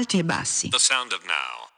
[0.00, 0.68] alti e bassi.
[0.70, 1.69] The sound of now.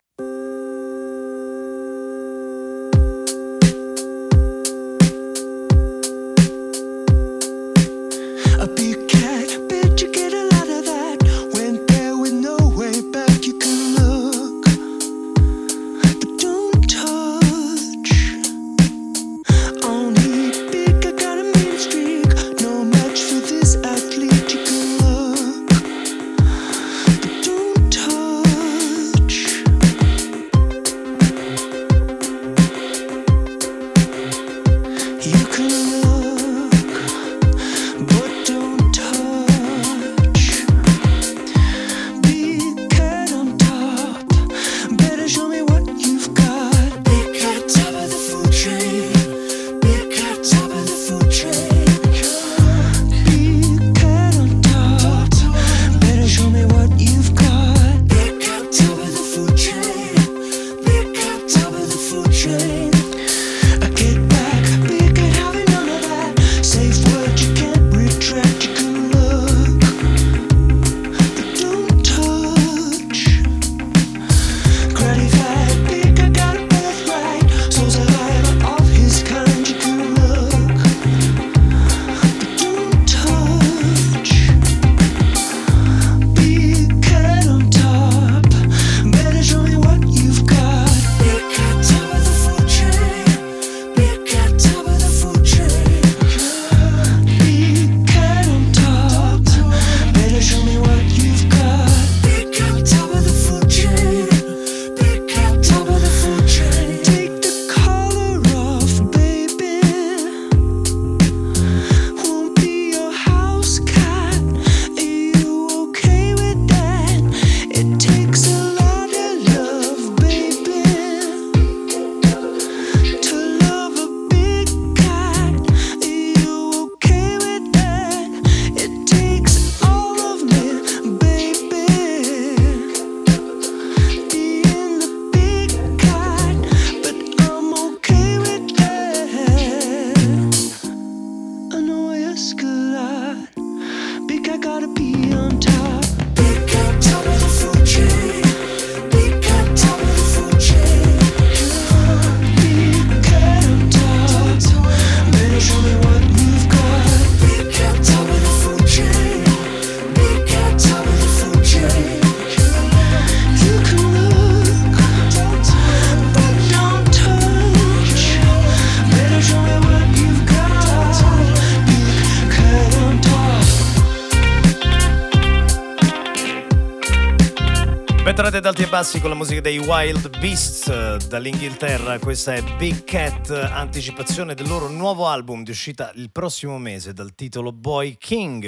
[179.23, 182.19] Con la musica dei Wild Beasts eh, dall'Inghilterra.
[182.19, 187.33] Questa è Big Cat, anticipazione del loro nuovo album di uscita il prossimo mese dal
[187.37, 188.65] titolo Boy King.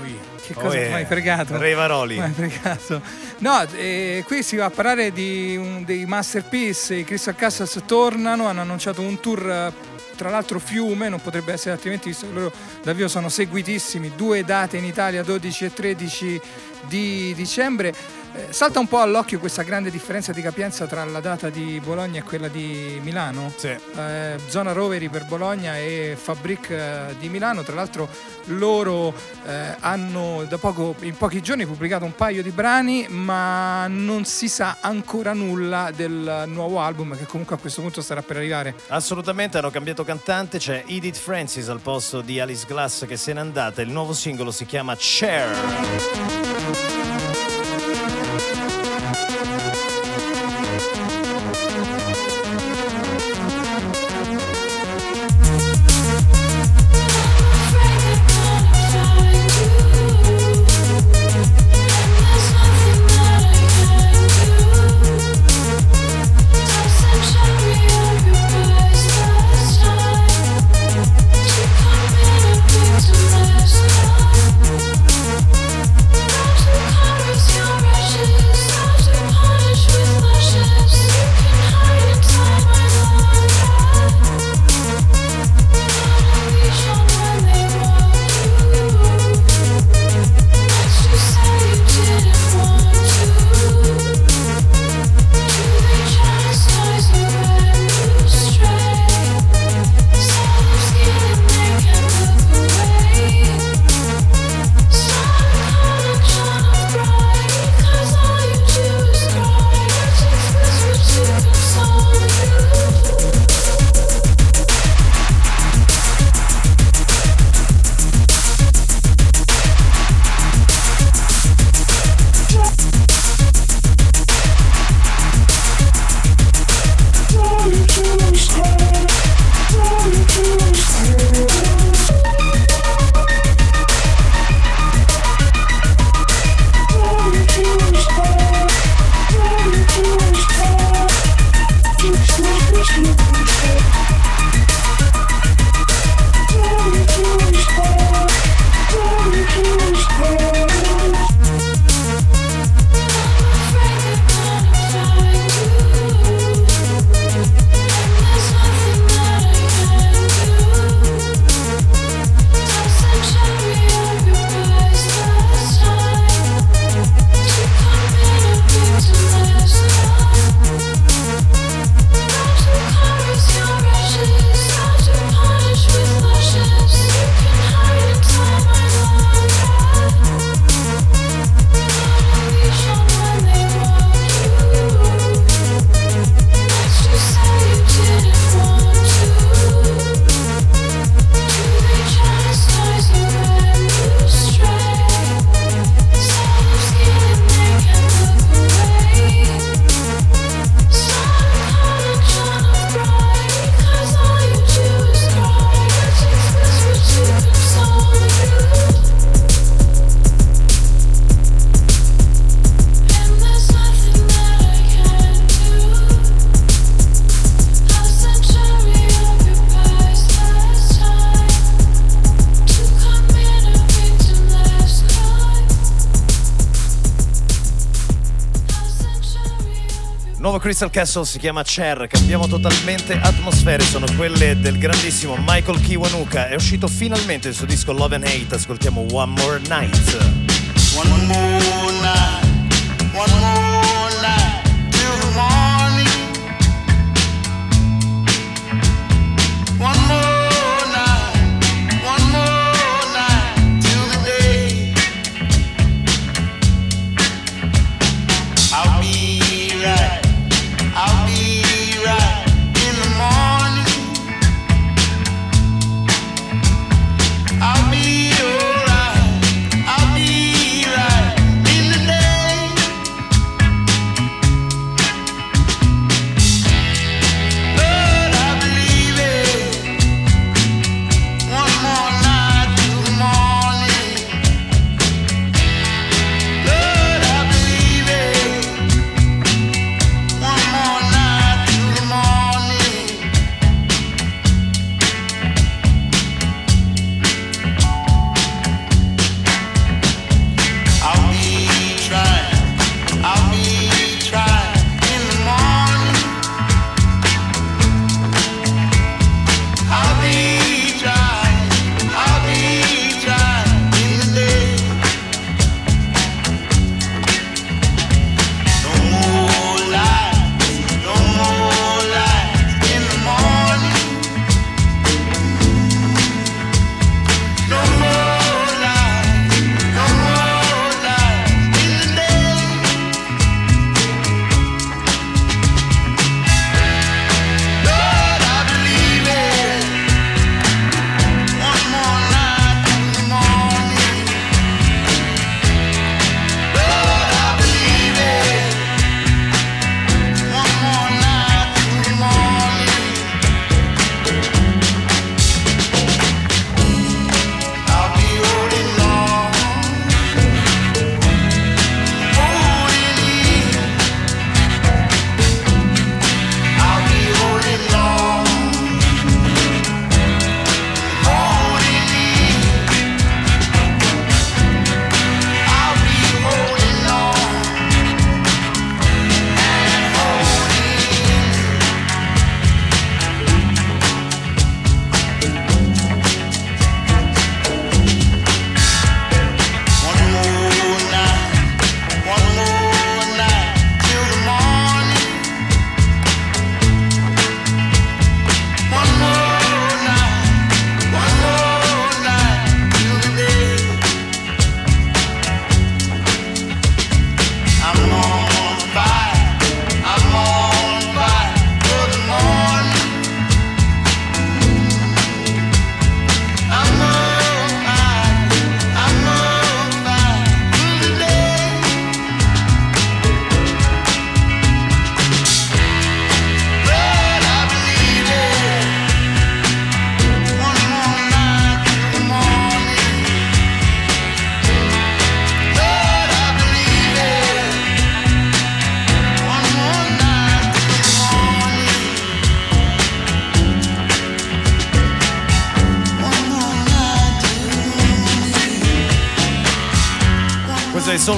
[0.00, 0.88] Oi, che Oh, cosa yeah.
[0.90, 1.58] mi hai fregato?
[1.58, 2.14] Ray Varoli.
[2.16, 3.02] Mi hai fregato.
[3.38, 6.94] No, eh, qui si va a parlare di un, dei masterpiece.
[6.94, 9.50] I Crystal Castles tornano, hanno annunciato un tour.
[9.50, 9.72] eh,
[10.14, 12.52] Tra l'altro fiume, non potrebbe essere altrimenti visto che loro
[12.84, 16.40] da vivo sono seguitissimi, due date in Italia 12 e 13
[16.88, 17.94] di dicembre.
[18.36, 22.18] Eh, salta un po' all'occhio questa grande differenza di capienza tra la data di Bologna
[22.18, 23.52] e quella di Milano.
[23.54, 23.68] Sì.
[23.68, 27.62] Eh, zona Roveri per Bologna e Fabric eh, di Milano.
[27.62, 28.08] Tra l'altro
[28.46, 29.14] loro
[29.46, 34.48] eh, hanno da poco, in pochi giorni, pubblicato un paio di brani, ma non si
[34.48, 38.74] sa ancora nulla del nuovo album che comunque a questo punto starà per arrivare.
[38.88, 43.38] Assolutamente hanno cambiato cantante, c'è Edith Francis al posto di Alice Glass che se n'è
[43.38, 43.80] andata.
[43.80, 45.52] Il nuovo singolo si chiama Cher.
[230.54, 236.46] Nuovo Crystal Castle si chiama Cher, cambiamo totalmente atmosfere, sono quelle del grandissimo Michael Kiwanuka.
[236.46, 240.16] È uscito finalmente il suo disco Love and Hate, ascoltiamo One More Night.
[240.94, 243.63] One more night, one more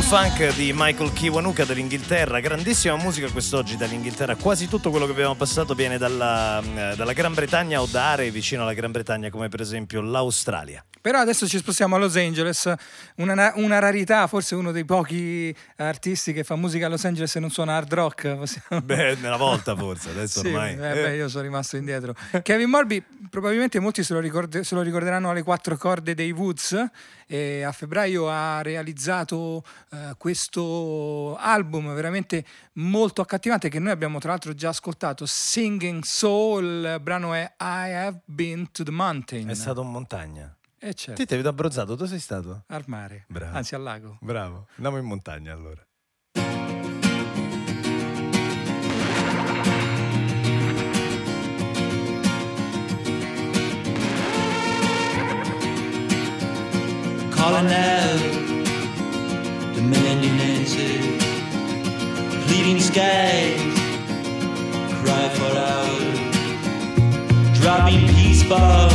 [0.06, 5.74] funk di Michael Kiwanuka dell'Inghilterra, grandissima musica quest'oggi dall'Inghilterra, quasi tutto quello che abbiamo passato
[5.74, 9.60] viene dalla, eh, dalla Gran Bretagna o da aree vicino alla Gran Bretagna come per
[9.60, 10.84] esempio l'Australia.
[11.06, 12.68] Però adesso ci spostiamo a Los Angeles,
[13.18, 17.38] una, una rarità, forse uno dei pochi artisti che fa musica a Los Angeles e
[17.38, 18.34] non suona hard rock.
[18.34, 20.72] possiamo- Beh, una volta forse, adesso Sì, ormai...
[20.72, 21.14] eh, beh, eh.
[21.14, 22.12] io sono rimasto indietro.
[22.42, 26.84] Kevin Morby, probabilmente molti se lo, ricord- se lo ricorderanno alle quattro corde dei Woods.
[27.28, 32.44] E a febbraio ha realizzato eh, questo album veramente
[32.74, 35.24] molto accattivante che noi abbiamo tra l'altro già ascoltato.
[35.24, 39.48] Singing Soul, il brano è I Have Been to the Mountain.
[39.48, 40.55] È stato in montagna.
[40.78, 42.64] E certo, Ti ti vedo abbronzato, dove sei stato?
[42.68, 43.56] al mare, Bravo.
[43.56, 44.18] anzi al lago.
[44.20, 45.84] Bravo, andiamo in montagna allora.
[57.30, 58.20] calling out,
[59.74, 61.06] demanding answers,
[62.46, 63.60] pleading skies,
[65.00, 66.18] cry for hours,
[67.58, 68.85] dropping peace bombs,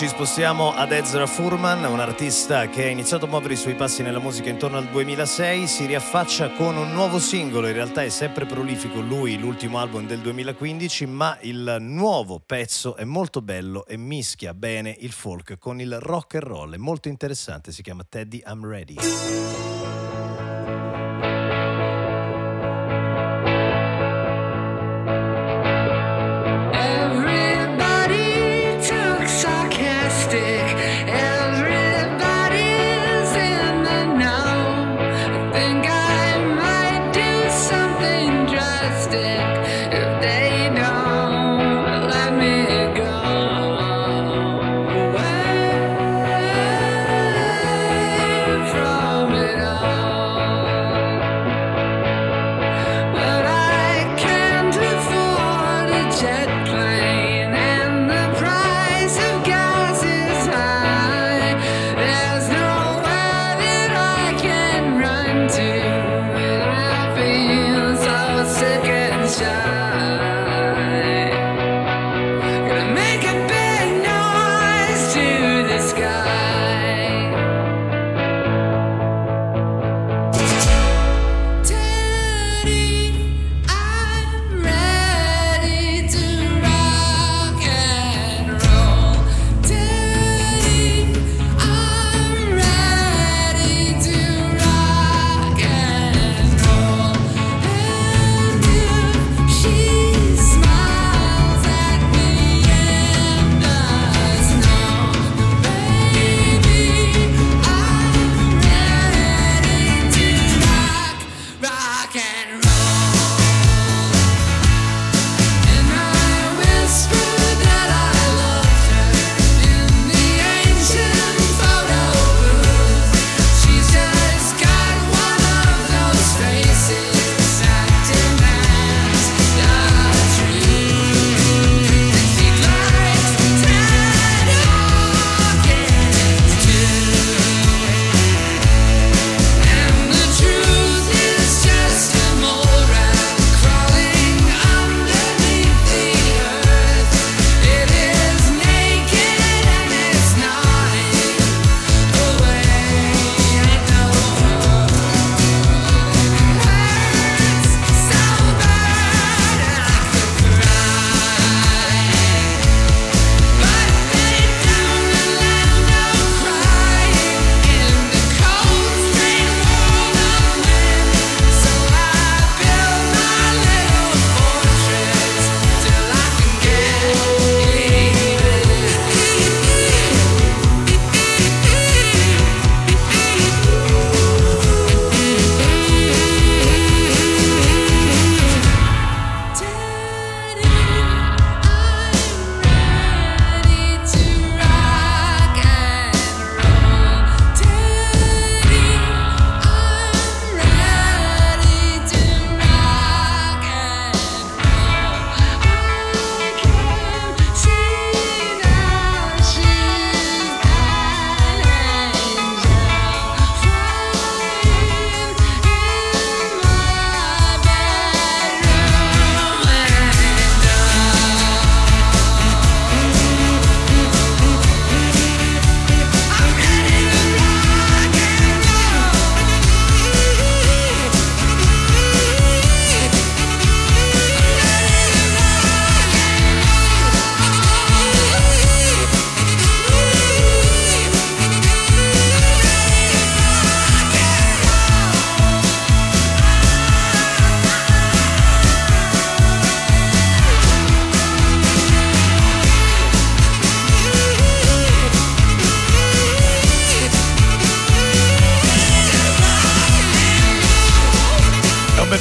[0.00, 4.00] ci spostiamo ad Ezra Furman, un artista che ha iniziato a muovere i suoi passi
[4.02, 8.46] nella musica intorno al 2006, si riaffaccia con un nuovo singolo, in realtà è sempre
[8.46, 14.54] prolifico lui, l'ultimo album del 2015, ma il nuovo pezzo è molto bello e mischia
[14.54, 18.66] bene il folk con il rock and roll, è molto interessante, si chiama Teddy I'm
[18.66, 19.69] Ready.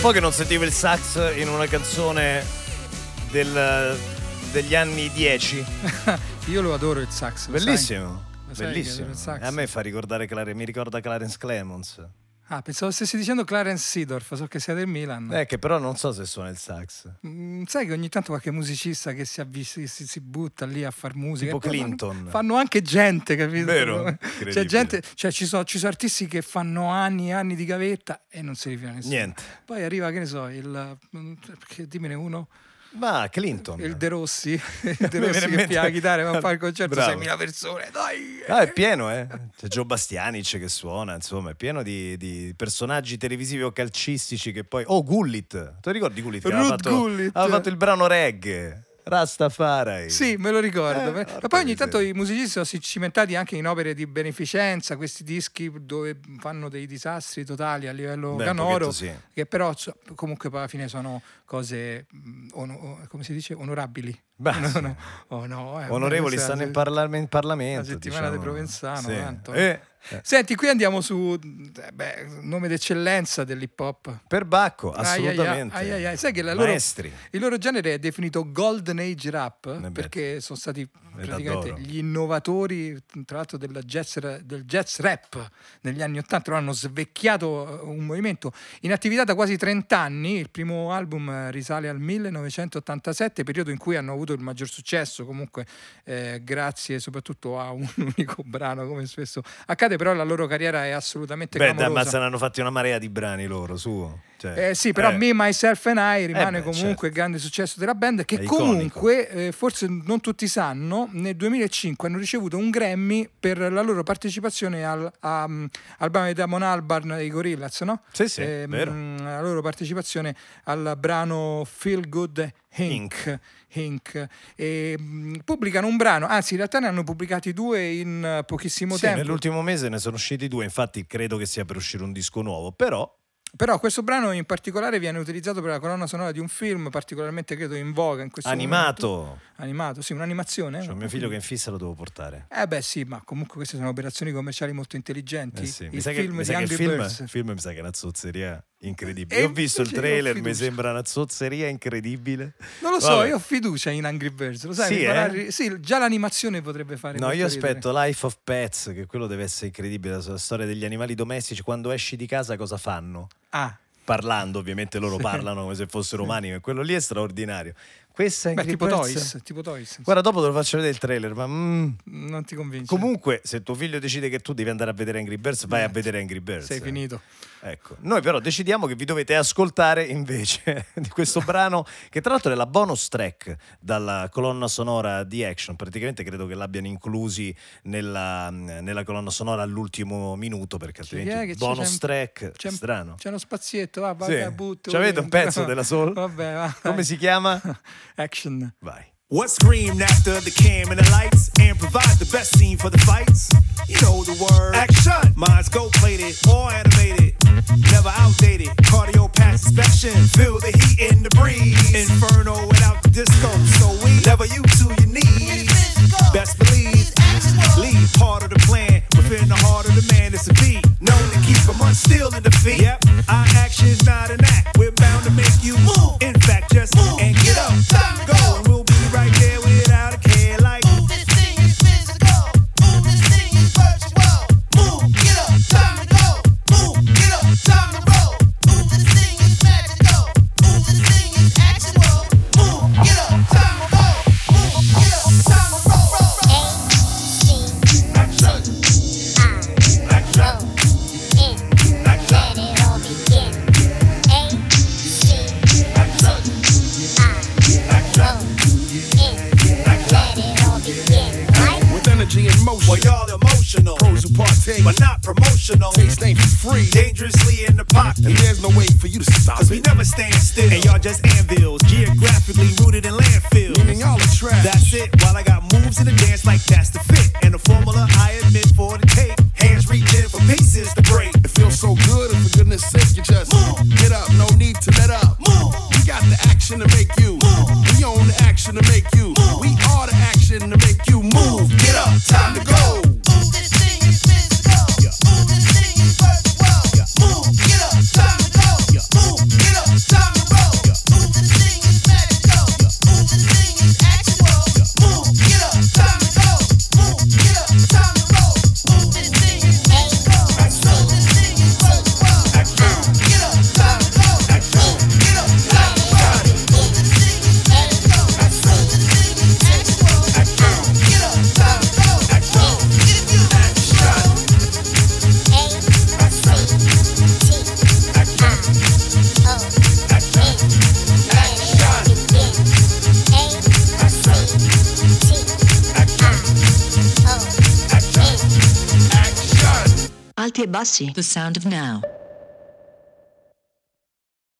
[0.09, 2.43] Po' che non sentivo il sax in una canzone
[3.29, 3.95] del-
[4.51, 5.63] degli anni 10.
[6.49, 7.47] Io lo adoro il sax.
[7.47, 8.23] Bellissimo.
[8.51, 9.09] Sai Bellissimo.
[9.39, 12.03] E a me fa ricordare Clar- mi ricorda Clarence Clemons.
[12.51, 15.31] Ah, pensavo stessi dicendo Clarence Seedorf, so che sia del Milan.
[15.31, 17.07] Eh, che però non so se suona il sax.
[17.27, 20.89] Mm, sai che ogni tanto qualche musicista che si, avvis- si, si butta lì a
[20.89, 21.51] far musica.
[21.53, 22.15] Tipo Clinton.
[22.15, 23.65] Fanno, fanno anche gente, capito?
[23.65, 24.03] Vero?
[24.03, 24.65] C'è Incredibile.
[24.65, 28.41] gente, cioè ci sono, ci sono artisti che fanno anni e anni di gavetta e
[28.41, 29.13] non si rifila nessuno.
[29.13, 29.43] Niente.
[29.65, 30.97] Poi arriva, che ne so, il.
[31.67, 32.47] Che, dimmene uno.
[32.91, 33.79] Ma Clinton.
[33.81, 36.95] Il De Rossi, il De Rossi che mente- la chitarra va a fare il concerto,
[36.95, 37.19] Bravo.
[37.21, 38.43] 6.000 persone, dai!
[38.47, 39.27] Ah, è pieno, eh?
[39.55, 44.63] C'è Joe Bastianic che suona, insomma, è pieno di, di personaggi televisivi o calcistici che
[44.63, 44.83] poi...
[44.87, 45.75] Oh, Gullit!
[45.81, 46.43] Tu ricordi Gullit?
[46.45, 47.35] Ruth fatto, Gullit.
[47.35, 48.83] aveva fatto il brano reggae.
[49.09, 50.09] Rastafari.
[50.09, 51.13] Sì, me lo ricordo.
[51.19, 55.23] Eh, Ma poi ogni tanto i musicisti sono cimentati anche in opere di beneficenza, questi
[55.23, 59.11] dischi dove fanno dei disastri totali a livello Beh, canoro, sì.
[59.33, 59.73] che però
[60.15, 62.05] comunque alla fine sono cose,
[62.53, 64.17] ono- come si dice, onorabili.
[64.39, 64.95] No, no,
[65.27, 67.81] oh no, eh, Onorevoli stanno in, parla- in Parlamento.
[67.81, 68.37] La settimana diciamo.
[68.37, 69.15] di Provenzano, Sì.
[69.15, 69.51] tanto.
[69.53, 70.21] Eh, eh.
[70.23, 74.21] Senti, qui andiamo su eh, beh, nome d'eccellenza dell'ip hop.
[74.27, 75.75] Per Bacco, assolutamente.
[75.75, 76.17] ai, ai, ai.
[76.17, 76.71] Sai che loro-.
[76.71, 79.91] Il loro genere è definito Golden Age Rap beh.
[79.91, 85.49] perché sono stati praticamente gli innovatori, tra l'altro, della jazz, del jazz rap
[85.81, 86.51] negli anni Ottanta.
[86.51, 90.37] Loro hanno svecchiato eh, un movimento in attività da quasi 30 anni.
[90.37, 95.25] Il primo album eh, risale al 1987, periodo in cui hanno avuto il maggior successo,
[95.25, 95.65] comunque
[96.03, 100.91] eh, grazie soprattutto a un unico brano, come spesso accade, però la loro carriera è
[100.91, 101.87] assolutamente Beh, clamorosa.
[101.89, 104.19] ammazza ne hanno fatti una marea di brani loro, su.
[104.39, 107.05] Cioè, Eh sì, però eh, Me, Myself and I rimane beh, comunque certo.
[107.07, 112.17] il grande successo della band che comunque, eh, forse non tutti sanno, nel 2005 hanno
[112.17, 115.65] ricevuto un Grammy per la loro partecipazione al, a, mm,
[115.97, 118.01] al brano di Damon Albarn dei Gorillaz, no?
[118.13, 118.93] Sì, sì, Ehm, vero.
[119.23, 123.39] La loro partecipazione al brano Feel Good Inc.
[123.73, 124.27] Inc.
[124.55, 128.95] E, mm, pubblicano un brano, anzi in realtà ne hanno pubblicati due in eh, pochissimo
[128.95, 129.17] Sì, tempo.
[129.17, 132.71] nell'ultimo mese ne sono usciti due, infatti credo che sia per uscire un disco nuovo,
[132.71, 133.11] però
[133.55, 137.55] Però questo brano in particolare viene utilizzato per la colonna sonora di un film particolarmente
[137.55, 138.75] credo in voga in questo momento.
[138.75, 139.39] animato.
[139.55, 140.85] Animato, sì, un'animazione.
[140.85, 142.45] C'ho mio figlio che in fissa lo devo portare.
[142.49, 145.63] Eh beh sì, ma comunque queste sono operazioni commerciali molto intelligenti.
[145.63, 147.19] Eh sì, Il Mi sa che, film mi di sa che il film, Birds.
[147.19, 149.37] il film mi sa che è una zozzeria incredibile.
[149.39, 152.53] E Io ho visto il trailer, mi sembra una zozzeria incredibile.
[152.81, 153.27] Non lo so, Vabbè.
[153.29, 154.87] io ho fiducia in Angry Birds, lo sai?
[154.95, 155.51] Sì, mi eh?
[155.51, 157.47] sì, già l'animazione potrebbe fare No, io ridere.
[157.47, 161.91] aspetto Life of Pets, che quello deve essere incredibile, la storia degli animali domestici, quando
[161.91, 163.27] esci di casa cosa fanno?
[163.49, 163.77] Ah,
[164.09, 167.75] Parlando, ovviamente loro parlano come se fossero umani, ma quello lì è straordinario.
[168.19, 170.01] Questa è beh, tipo Toys, tipo Toys.
[170.01, 172.85] Guarda, dopo te lo faccio vedere il trailer, ma mm, non ti convince.
[172.85, 175.87] comunque se tuo figlio decide che tu devi andare a vedere Angry Birds, vai a
[175.87, 176.65] vedere Angry Birds.
[176.65, 177.21] sei finito.
[177.61, 182.51] Ecco, noi però decidiamo che vi dovete ascoltare invece di questo brano che tra l'altro
[182.51, 187.53] è la bonus track dalla colonna sonora di Action, praticamente credo che l'abbiano inclusi
[187.83, 193.15] nella, nella colonna sonora all'ultimo minuto perché altrimenti bonus C'è- track C'è, strano.
[193.17, 194.35] c'è uno spazietto, va, Sì.
[194.35, 194.89] vai, butto.
[194.89, 196.11] Ci avete un pezzo della soul?
[196.13, 196.75] Vabbè, va.
[196.81, 197.59] Come si chiama?
[198.19, 198.73] Action.
[198.81, 199.05] Vai.
[199.29, 202.97] What screamed after the cam and the lights and provide the best scene for the
[202.97, 203.49] fights?
[203.87, 204.75] You know the word.
[204.75, 205.33] Action!
[205.37, 207.35] Minds go plated, all animated,
[207.93, 208.75] never outdated.
[208.91, 211.95] Cardio pass inspection, feel the heat in the breeze.
[211.95, 213.47] Inferno without the disco,
[213.79, 214.98] so we never you to
[266.69, 266.89] free.
[266.89, 268.25] Dangerously in the pocket.
[268.25, 270.71] And there's no way for you to stop Cause we never stand still.
[270.71, 271.78] And y'all just anvils,
[340.69, 341.11] alti e bassi.
[341.13, 342.18] The sound of now.